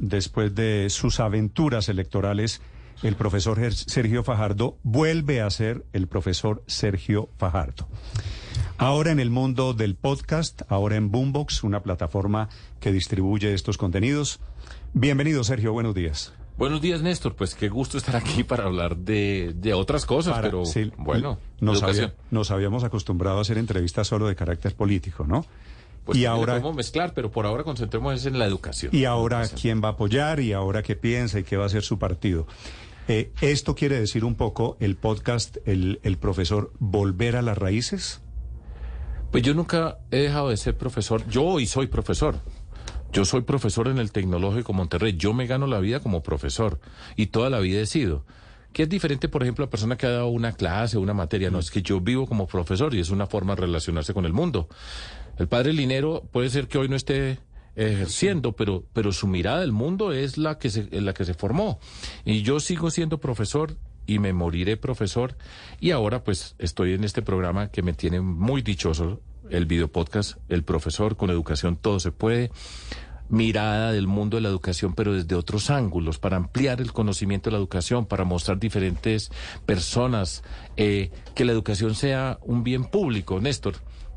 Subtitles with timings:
[0.00, 2.60] después de sus aventuras electorales,
[3.02, 7.88] el profesor Sergio Fajardo vuelve a ser el profesor Sergio Fajardo.
[8.76, 12.48] Ahora en el mundo del podcast, ahora en Boombox, una plataforma
[12.80, 14.40] que distribuye estos contenidos.
[14.92, 16.34] Bienvenido, Sergio, buenos días.
[16.58, 17.34] Buenos días, Néstor.
[17.34, 20.64] Pues qué gusto estar aquí para hablar de, otras cosas, pero
[20.98, 21.82] bueno, nos,
[22.30, 25.46] nos habíamos acostumbrado a hacer entrevistas solo de carácter político, ¿no?
[26.04, 28.94] Pues y ahora podemos mezclar, pero por ahora concentrémonos en la educación.
[28.94, 31.82] Y ahora quién va a apoyar y ahora qué piensa y qué va a hacer
[31.82, 32.46] su partido.
[33.08, 38.20] Eh, ¿Esto quiere decir un poco el podcast, el, el profesor, volver a las raíces?
[39.30, 41.26] Pues yo nunca he dejado de ser profesor.
[41.28, 42.36] Yo hoy soy profesor.
[43.12, 45.14] Yo soy profesor en el Tecnológico Monterrey.
[45.16, 46.80] Yo me gano la vida como profesor
[47.16, 48.24] y toda la vida he sido.
[48.72, 51.50] ¿Qué es diferente, por ejemplo, a persona que ha dado una clase, una materia?
[51.50, 54.32] No, es que yo vivo como profesor y es una forma de relacionarse con el
[54.32, 54.68] mundo.
[55.38, 57.38] El padre Linero puede ser que hoy no esté
[57.76, 61.80] ejerciendo, pero, pero su mirada del mundo es la que se, la que se formó.
[62.24, 65.36] Y yo sigo siendo profesor y me moriré profesor.
[65.80, 70.38] Y ahora pues estoy en este programa que me tiene muy dichoso, el video podcast,
[70.48, 72.50] el profesor con educación todo se puede
[73.32, 77.52] mirada del mundo de la educación, pero desde otros ángulos, para ampliar el conocimiento de
[77.52, 79.32] la educación, para mostrar diferentes
[79.64, 80.44] personas,
[80.76, 83.40] eh, que la educación sea un bien público.
[83.40, 83.76] Néstor,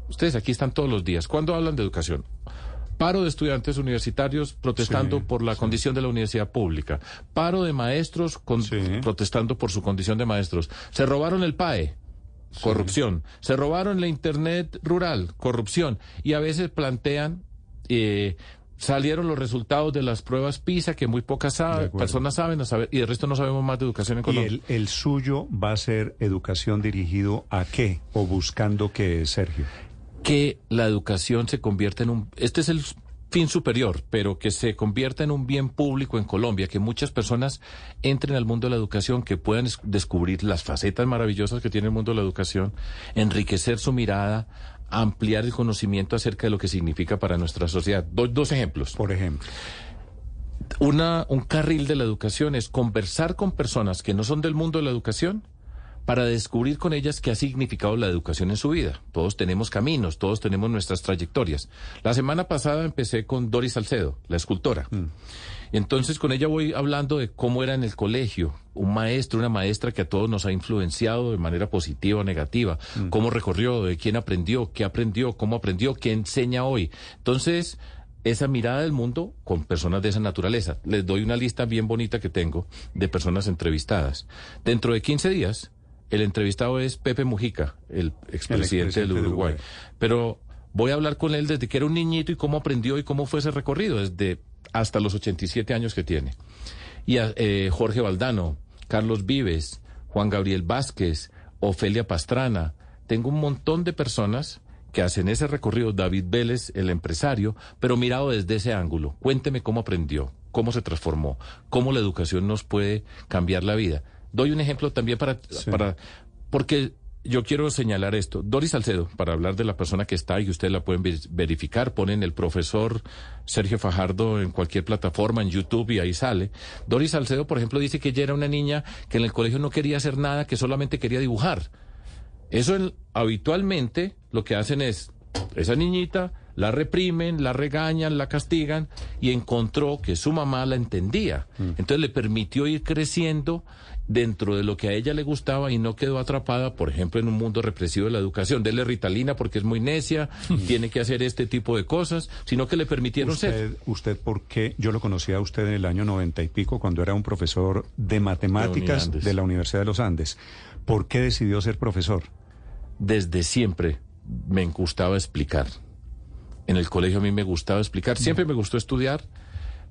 [0.10, 1.30] ustedes aquí están todos los días.
[1.30, 2.26] ¿Cuándo hablan de educación?
[2.98, 7.00] Paro de estudiantes universitarios protestando por la condición de la universidad pública.
[7.34, 8.38] Paro de maestros
[9.02, 10.70] protestando por su condición de maestros.
[10.92, 11.96] Se robaron el PAE.
[12.62, 13.24] Corrupción.
[13.40, 15.34] Se robaron la Internet rural.
[15.38, 16.00] Corrupción.
[16.22, 17.44] Y a veces plantean
[17.90, 18.36] eh,
[18.78, 21.62] salieron los resultados de las pruebas PISA, que muy pocas
[21.98, 24.60] personas saben, y de resto no sabemos más de educación en Colombia.
[24.68, 29.66] ¿Y el, suyo va a ser educación dirigido a qué o buscando qué, Sergio?
[30.24, 32.30] Que la educación se convierta en un...
[32.36, 32.82] Este es el
[33.30, 37.60] fin superior, pero que se convierta en un bien público en Colombia, que muchas personas
[38.02, 41.94] entren al mundo de la educación, que puedan descubrir las facetas maravillosas que tiene el
[41.94, 42.74] mundo de la educación,
[43.14, 44.48] enriquecer su mirada,
[44.90, 48.04] ampliar el conocimiento acerca de lo que significa para nuestra sociedad.
[48.04, 48.94] Dos ejemplos.
[48.94, 49.48] Por ejemplo.
[50.80, 54.80] Una, un carril de la educación es conversar con personas que no son del mundo
[54.80, 55.44] de la educación
[56.06, 59.02] para descubrir con ellas qué ha significado la educación en su vida.
[59.12, 61.70] Todos tenemos caminos, todos tenemos nuestras trayectorias.
[62.04, 64.88] La semana pasada empecé con Doris Salcedo, la escultora.
[64.92, 65.06] Mm.
[65.72, 69.92] Entonces con ella voy hablando de cómo era en el colegio, un maestro, una maestra
[69.92, 73.10] que a todos nos ha influenciado de manera positiva o negativa, mm.
[73.10, 76.92] cómo recorrió, de quién aprendió, qué aprendió, cómo aprendió, qué enseña hoy.
[77.18, 77.78] Entonces,
[78.24, 80.80] esa mirada del mundo con personas de esa naturaleza.
[80.84, 84.28] Les doy una lista bien bonita que tengo de personas entrevistadas.
[84.64, 85.72] Dentro de 15 días
[86.10, 89.56] el entrevistado es Pepe Mujica, el expresidente, del Uruguay.
[90.00, 90.40] Pero
[90.74, 93.26] voy a hablar con él desde que era un niñito y cómo aprendió y cómo
[93.26, 94.40] fue ese recorrido, desde
[94.74, 96.34] hasta los 87 años que tiene.
[97.06, 102.74] Y a eh, Jorge Valdano, Carlos Vives, Juan Gabriel Vázquez, Ofelia Pastrana.
[103.08, 104.62] Tengo un montón de personas
[104.92, 109.16] que hacen ese recorrido, David Vélez, el empresario, pero mirado desde ese ángulo.
[109.20, 111.38] Cuénteme cómo aprendió, cómo se transformó,
[111.70, 114.04] cómo la educación nos puede cambiar la vida.
[114.32, 115.40] Doy un ejemplo también para,
[115.70, 115.98] para
[116.50, 116.94] porque
[117.26, 118.42] yo quiero señalar esto.
[118.44, 122.24] Doris Salcedo, para hablar de la persona que está y ustedes la pueden verificar, ponen
[122.24, 123.02] el profesor
[123.46, 126.52] Sergio Fajardo en cualquier plataforma, en YouTube y ahí sale.
[126.88, 129.70] Doris Salcedo, por ejemplo, dice que ella era una niña que en el colegio no
[129.72, 131.72] quería hacer nada, que solamente quería dibujar.
[132.52, 135.12] Eso habitualmente lo que hacen es,
[135.56, 138.88] esa niñita la reprimen, la regañan, la castigan
[139.20, 141.48] y encontró que su mamá la entendía.
[141.58, 141.70] Mm.
[141.78, 143.66] Entonces le permitió ir creciendo
[144.08, 147.28] dentro de lo que a ella le gustaba y no quedó atrapada, por ejemplo, en
[147.28, 148.64] un mundo represivo de la educación.
[148.64, 150.30] Dele ritalina porque es muy necia,
[150.68, 153.78] tiene que hacer este tipo de cosas, sino que le permitieron usted, ser.
[153.86, 154.76] ¿Usted por qué?
[154.78, 157.86] Yo lo conocí a usted en el año noventa y pico, cuando era un profesor
[157.98, 160.38] de matemáticas de, la Universidad de los Andes.
[160.86, 162.24] ¿Por qué decidió ser profesor?
[163.00, 164.00] Desde siempre
[164.48, 165.68] me gustaba explicar.
[166.68, 169.24] En el colegio a mí me gustaba explicar, siempre me gustó estudiar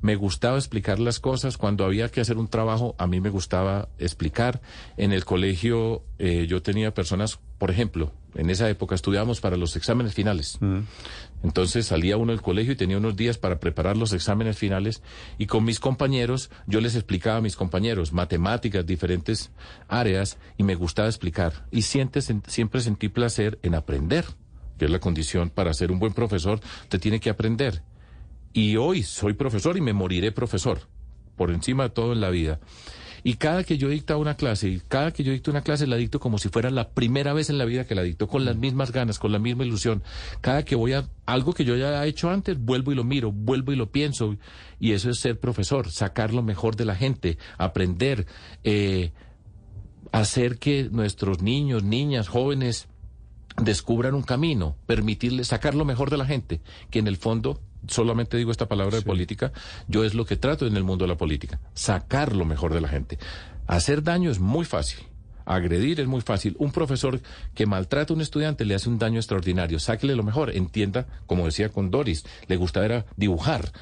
[0.04, 1.56] me gustaba explicar las cosas.
[1.56, 4.60] Cuando había que hacer un trabajo, a mí me gustaba explicar.
[4.98, 9.76] En el colegio eh, yo tenía personas, por ejemplo, en esa época estudiábamos para los
[9.76, 10.58] exámenes finales.
[10.60, 10.80] Mm.
[11.42, 15.02] Entonces salía uno del colegio y tenía unos días para preparar los exámenes finales
[15.38, 19.52] y con mis compañeros yo les explicaba a mis compañeros matemáticas, diferentes
[19.88, 21.66] áreas y me gustaba explicar.
[21.70, 24.26] Y sientes, siempre sentí placer en aprender,
[24.76, 26.60] que es la condición para ser un buen profesor,
[26.90, 27.80] te tiene que aprender.
[28.54, 30.78] Y hoy soy profesor y me moriré profesor,
[31.36, 32.60] por encima de todo en la vida.
[33.24, 35.96] Y cada que yo dicto una clase, y cada que yo dicto una clase, la
[35.96, 38.56] dicto como si fuera la primera vez en la vida que la dicto, con las
[38.56, 40.04] mismas ganas, con la misma ilusión.
[40.40, 43.32] Cada que voy a algo que yo ya he hecho antes, vuelvo y lo miro,
[43.32, 44.36] vuelvo y lo pienso.
[44.78, 48.26] Y eso es ser profesor, sacar lo mejor de la gente, aprender,
[48.62, 49.10] eh,
[50.12, 52.86] hacer que nuestros niños, niñas, jóvenes
[53.60, 56.60] descubran un camino, permitirles sacar lo mejor de la gente,
[56.90, 59.52] que en el fondo solamente digo esta palabra de política,
[59.88, 62.80] yo es lo que trato en el mundo de la política, sacar lo mejor de
[62.80, 63.18] la gente.
[63.66, 65.00] Hacer daño es muy fácil.
[65.46, 66.56] Agredir es muy fácil.
[66.58, 67.20] Un profesor
[67.54, 69.78] que maltrata a un estudiante le hace un daño extraordinario.
[69.78, 70.54] Sáquele lo mejor.
[70.54, 73.72] Entienda, como decía con Doris, le gusta era dibujar.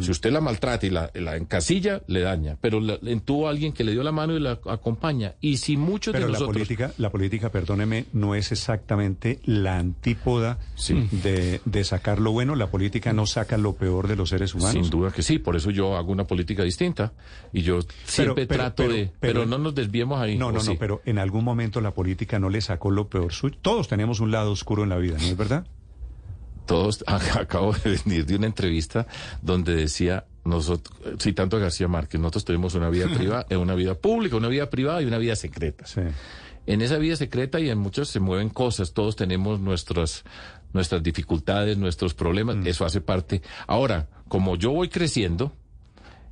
[0.00, 2.56] Si usted la maltrata y la, la encasilla, le daña.
[2.60, 5.34] Pero la, tuvo alguien que le dio la mano y la acompaña.
[5.40, 10.58] Y si muchos Pero de la política, la política, perdóneme, no es exactamente la antípoda
[10.88, 12.54] de, de, sacar lo bueno.
[12.56, 14.86] La política no saca lo peor de los seres humanos.
[14.86, 15.38] Sin duda que sí.
[15.38, 17.12] Por eso yo hago una política distinta.
[17.52, 19.10] Y yo siempre trato de...
[19.20, 20.38] Pero, no nos desviemos ahí.
[20.38, 20.78] No, no, no.
[20.78, 23.56] Pero en algún momento la política no le sacó lo peor suyo.
[23.60, 25.66] Todos tenemos un lado oscuro en la vida, ¿no es verdad?
[26.66, 29.06] Todos, acabo de venir de una entrevista
[29.40, 34.36] donde decía, nosotros, citando a García Márquez, nosotros tenemos una vida privada, una vida pública,
[34.36, 35.84] una vida privada y una vida secreta.
[36.64, 40.24] En esa vida secreta y en muchos se mueven cosas, todos tenemos nuestras,
[40.72, 42.66] nuestras dificultades, nuestros problemas, mm.
[42.66, 43.42] eso hace parte.
[43.66, 45.52] Ahora, como yo voy creciendo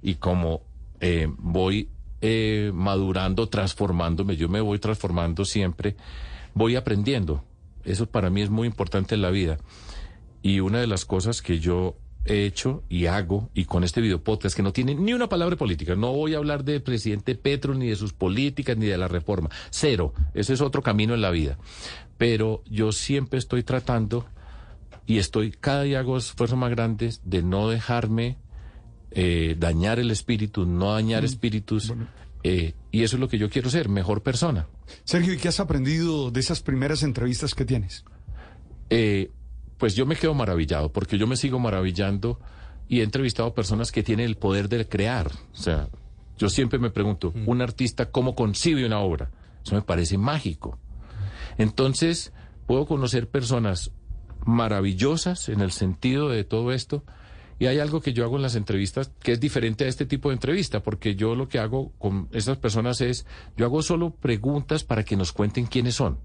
[0.02, 0.62] y como
[1.00, 1.88] eh, voy
[2.20, 5.96] eh, madurando, transformándome, yo me voy transformando siempre,
[6.54, 7.42] voy aprendiendo.
[7.84, 9.58] Eso para mí es muy importante en la vida.
[10.42, 14.22] Y una de las cosas que yo he hecho y hago, y con este video
[14.22, 17.74] podcast que no tiene ni una palabra política, no voy a hablar del presidente Petro,
[17.74, 21.30] ni de sus políticas, ni de la reforma, cero, ese es otro camino en la
[21.30, 21.58] vida.
[22.18, 24.26] Pero yo siempre estoy tratando
[25.06, 28.36] y estoy, cada día hago esfuerzos más grandes de no dejarme
[29.10, 31.92] eh, dañar el espíritu, no dañar mm, espíritus.
[32.42, 34.66] Eh, y eso es lo que yo quiero ser, mejor persona.
[35.04, 38.04] Sergio, ¿y qué has aprendido de esas primeras entrevistas que tienes?
[38.88, 39.30] Eh,
[39.80, 42.38] pues yo me quedo maravillado, porque yo me sigo maravillando
[42.86, 45.32] y he entrevistado personas que tienen el poder de crear.
[45.54, 45.88] O sea,
[46.36, 47.48] yo siempre me pregunto, mm.
[47.48, 49.30] un artista, ¿cómo concibe una obra?
[49.64, 50.78] Eso me parece mágico.
[51.56, 52.34] Entonces,
[52.66, 53.90] puedo conocer personas
[54.44, 57.02] maravillosas en el sentido de todo esto.
[57.58, 60.28] Y hay algo que yo hago en las entrevistas que es diferente a este tipo
[60.28, 64.84] de entrevista, porque yo lo que hago con esas personas es, yo hago solo preguntas
[64.84, 66.18] para que nos cuenten quiénes son.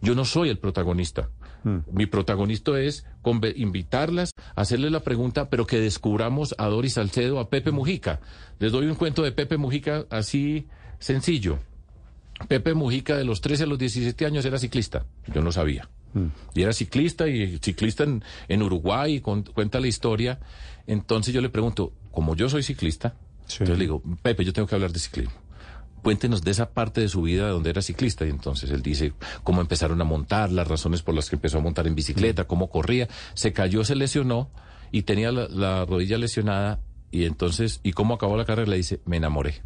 [0.00, 1.28] Yo no soy el protagonista.
[1.64, 1.78] Mm.
[1.90, 3.06] Mi protagonista es
[3.56, 8.20] invitarlas, hacerles la pregunta, pero que descubramos a Doris Salcedo, a Pepe Mujica.
[8.58, 10.66] Les doy un cuento de Pepe Mujica así
[10.98, 11.58] sencillo.
[12.48, 15.06] Pepe Mujica de los 13 a los 17 años era ciclista.
[15.32, 15.88] Yo no sabía.
[16.14, 16.26] Mm.
[16.54, 20.38] Y era ciclista y ciclista en, Uruguay, cuenta la historia.
[20.86, 23.14] Entonces yo le pregunto, como yo soy ciclista,
[23.48, 25.45] yo le digo, Pepe, yo tengo que hablar de ciclismo
[26.06, 28.24] cuéntenos de esa parte de su vida donde era ciclista.
[28.24, 29.12] Y entonces él dice
[29.42, 32.46] cómo empezaron a montar, las razones por las que empezó a montar en bicicleta, mm.
[32.46, 33.08] cómo corría.
[33.34, 34.48] Se cayó, se lesionó
[34.92, 36.78] y tenía la, rodilla lesionada.
[37.10, 38.70] Y entonces, ¿y cómo acabó la carrera?
[38.70, 39.62] Le dice, me enamoré.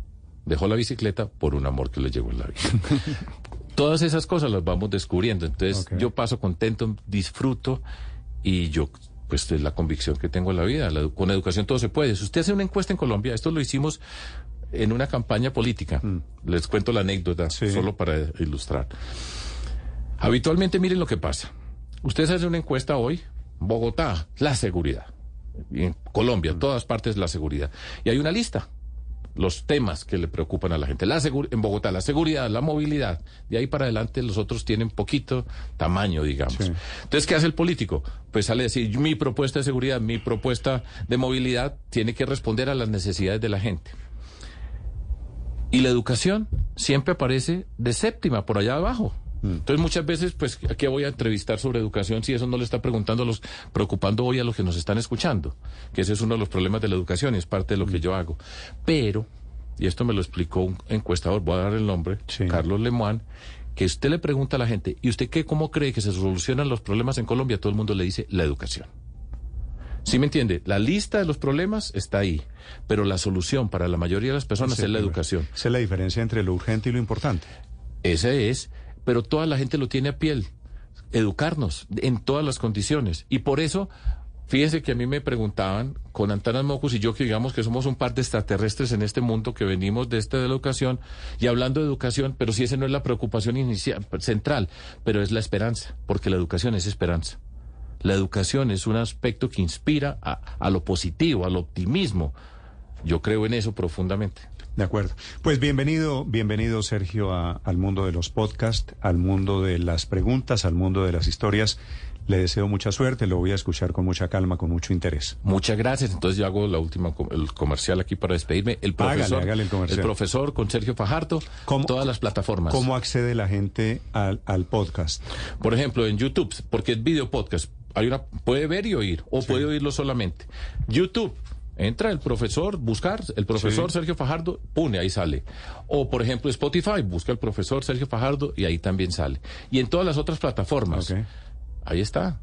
[0.46, 3.18] Dejó la bicicleta por un amor que le llegó en la vida.
[3.74, 5.44] Todas esas cosas las vamos descubriendo.
[5.44, 7.82] Entonces, yo paso contento, disfruto
[8.42, 8.88] y yo
[9.28, 10.88] pues es la convicción que tengo en la vida.
[11.14, 12.16] con educación todo se puede.
[12.16, 14.00] Si usted hace una encuesta en Colombia, esto lo hicimos
[14.72, 16.00] en una campaña política.
[16.02, 16.22] Mm.
[16.46, 18.88] Les cuento la anécdota, solo para ilustrar.
[20.18, 21.52] Habitualmente miren lo que pasa.
[22.02, 23.20] Ustedes hacen una encuesta hoy,
[23.58, 25.06] Bogotá, la seguridad.
[25.72, 26.60] En Colombia, en mm.
[26.60, 27.70] todas partes la seguridad.
[28.04, 28.68] Y hay una lista,
[29.34, 31.06] los temas que le preocupan a la gente.
[31.06, 33.20] La en Bogotá, la seguridad, la movilidad.
[33.48, 35.46] De ahí para adelante los otros tienen poquito
[35.76, 36.60] tamaño, digamos.
[36.60, 38.02] Entonces, ¿qué hace el político?
[38.30, 42.68] Pues sale a decir, mi propuesta de seguridad, mi propuesta de movilidad tiene que responder
[42.68, 43.92] a las necesidades de la gente.
[45.70, 49.14] Y la educación siempre aparece de séptima, por allá abajo.
[49.42, 49.52] Mm.
[49.52, 52.82] Entonces muchas veces, pues, ¿qué voy a entrevistar sobre educación si eso no le está
[52.82, 53.40] preguntando a los,
[53.72, 55.56] preocupando hoy a los que nos están escuchando?
[55.92, 57.86] Que ese es uno de los problemas de la educación y es parte de lo
[57.86, 58.02] que mm.
[58.02, 58.36] yo hago.
[58.84, 59.26] Pero,
[59.78, 63.20] y esto me lo explicó un encuestador, voy a dar el nombre, Carlos Lemoine,
[63.74, 66.68] que usted le pregunta a la gente, ¿y usted qué, cómo cree que se solucionan
[66.68, 67.58] los problemas en Colombia?
[67.58, 68.88] Todo el mundo le dice la educación.
[70.04, 70.62] ¿Sí me entiende?
[70.64, 72.42] La lista de los problemas está ahí,
[72.86, 75.46] pero la solución para la mayoría de las personas es la educación.
[75.54, 77.46] Esa es la diferencia entre lo urgente y lo importante.
[78.02, 78.70] Esa es,
[79.04, 80.46] pero toda la gente lo tiene a piel.
[81.12, 83.26] Educarnos en todas las condiciones.
[83.28, 83.88] Y por eso,
[84.46, 87.86] fíjese que a mí me preguntaban con Antanas Mocus y yo que digamos que somos
[87.86, 91.00] un par de extraterrestres en este mundo que venimos de esta de la educación
[91.38, 94.68] y hablando de educación, pero si esa no es la preocupación inicial, central,
[95.04, 97.38] pero es la esperanza, porque la educación es esperanza.
[98.02, 102.32] La educación es un aspecto que inspira a, lo positivo, al optimismo.
[103.04, 104.42] Yo creo en eso profundamente.
[104.76, 105.14] De acuerdo.
[105.42, 110.64] Pues bienvenido, bienvenido Sergio a- al mundo de los podcasts, al mundo de las preguntas,
[110.64, 111.78] al mundo de las historias.
[112.26, 115.36] Le deseo mucha suerte, lo voy a escuchar con mucha calma, con mucho interés.
[115.42, 116.12] Muchas gracias.
[116.12, 118.78] Entonces yo hago la última el comercial aquí para despedirme.
[118.82, 120.00] El Hágale, profesor, hágale el comercial.
[120.02, 122.72] profesor con Sergio Fajardo, ¿Cómo- todas las plataformas.
[122.72, 125.22] ¿Cómo accede la gente al, al podcast?
[125.60, 129.42] Por ejemplo, en YouTube, porque es video podcast, hay una puede ver y oír o
[129.42, 130.46] puede oírlo solamente.
[130.88, 131.34] YouTube
[131.80, 133.94] Entra el profesor, buscar el profesor Sí.
[133.94, 135.44] Sergio Fajardo, pone, ahí sale.
[135.86, 139.40] O por ejemplo Spotify, busca el profesor Sergio Fajardo y ahí también sale.
[139.70, 141.14] Y en todas las otras plataformas.
[141.86, 142.38] Ahí está.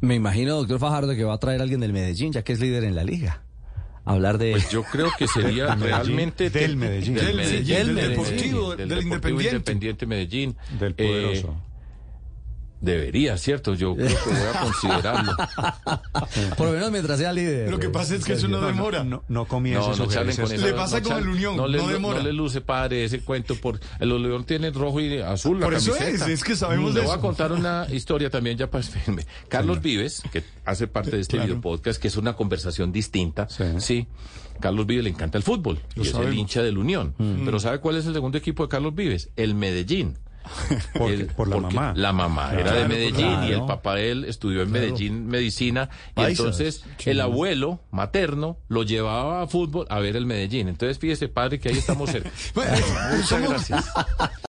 [0.00, 2.60] Me imagino, doctor Fajardo, que va a traer a alguien del Medellín, ya que es
[2.60, 3.42] líder en la liga.
[4.04, 4.50] Hablar de...
[4.50, 7.14] Pues yo creo que sería Medellín, realmente del Medellín.
[7.14, 9.54] Del Medellín, del Medellín, Deportivo, del, Deportivo Independiente.
[9.54, 10.56] Independiente Medellín.
[10.80, 11.56] Del Eh, poderoso.
[12.82, 13.74] Debería, ¿cierto?
[13.74, 15.32] Yo creo que voy a considerarlo.
[16.56, 17.70] Por lo menos mientras sea líder.
[17.70, 19.04] Lo que pasa es que eso no demora.
[19.04, 20.46] No, no comience No, no con eso.
[20.66, 22.18] Le pasa no char- el Unión, No le, no demora.
[22.18, 23.54] no le luce padre ese cuento.
[23.56, 26.26] Por, el León tiene rojo y azul la Por eso camiseta.
[26.26, 27.22] es, es que sabemos Le de voy a eso.
[27.22, 28.84] contar una historia también ya para.
[29.48, 31.46] Carlos Vives, que hace parte de este Claro.
[31.48, 33.48] video podcast, que es una conversación distinta.
[33.48, 33.64] Sí.
[33.78, 34.06] Sí.
[34.60, 35.78] Carlos Vives le encanta el fútbol.
[35.94, 37.14] Lo y es el hincha del Unión.
[37.44, 39.30] Pero ¿sabe cuál es el segundo equipo de Carlos Vives?
[39.36, 40.18] El Medellín.
[40.98, 41.92] Porque- El- por la mamá.
[41.96, 43.46] La mamá era de Medellín claro.
[43.48, 46.38] y el papá de él estudió en Medellín medicina y Paisas.
[46.40, 50.68] entonces el abuelo materno lo llevaba a fútbol a ver el Medellín.
[50.68, 52.30] Entonces fíjese padre que ahí estamos cerca.
[53.16, 53.84] Muchas gracias.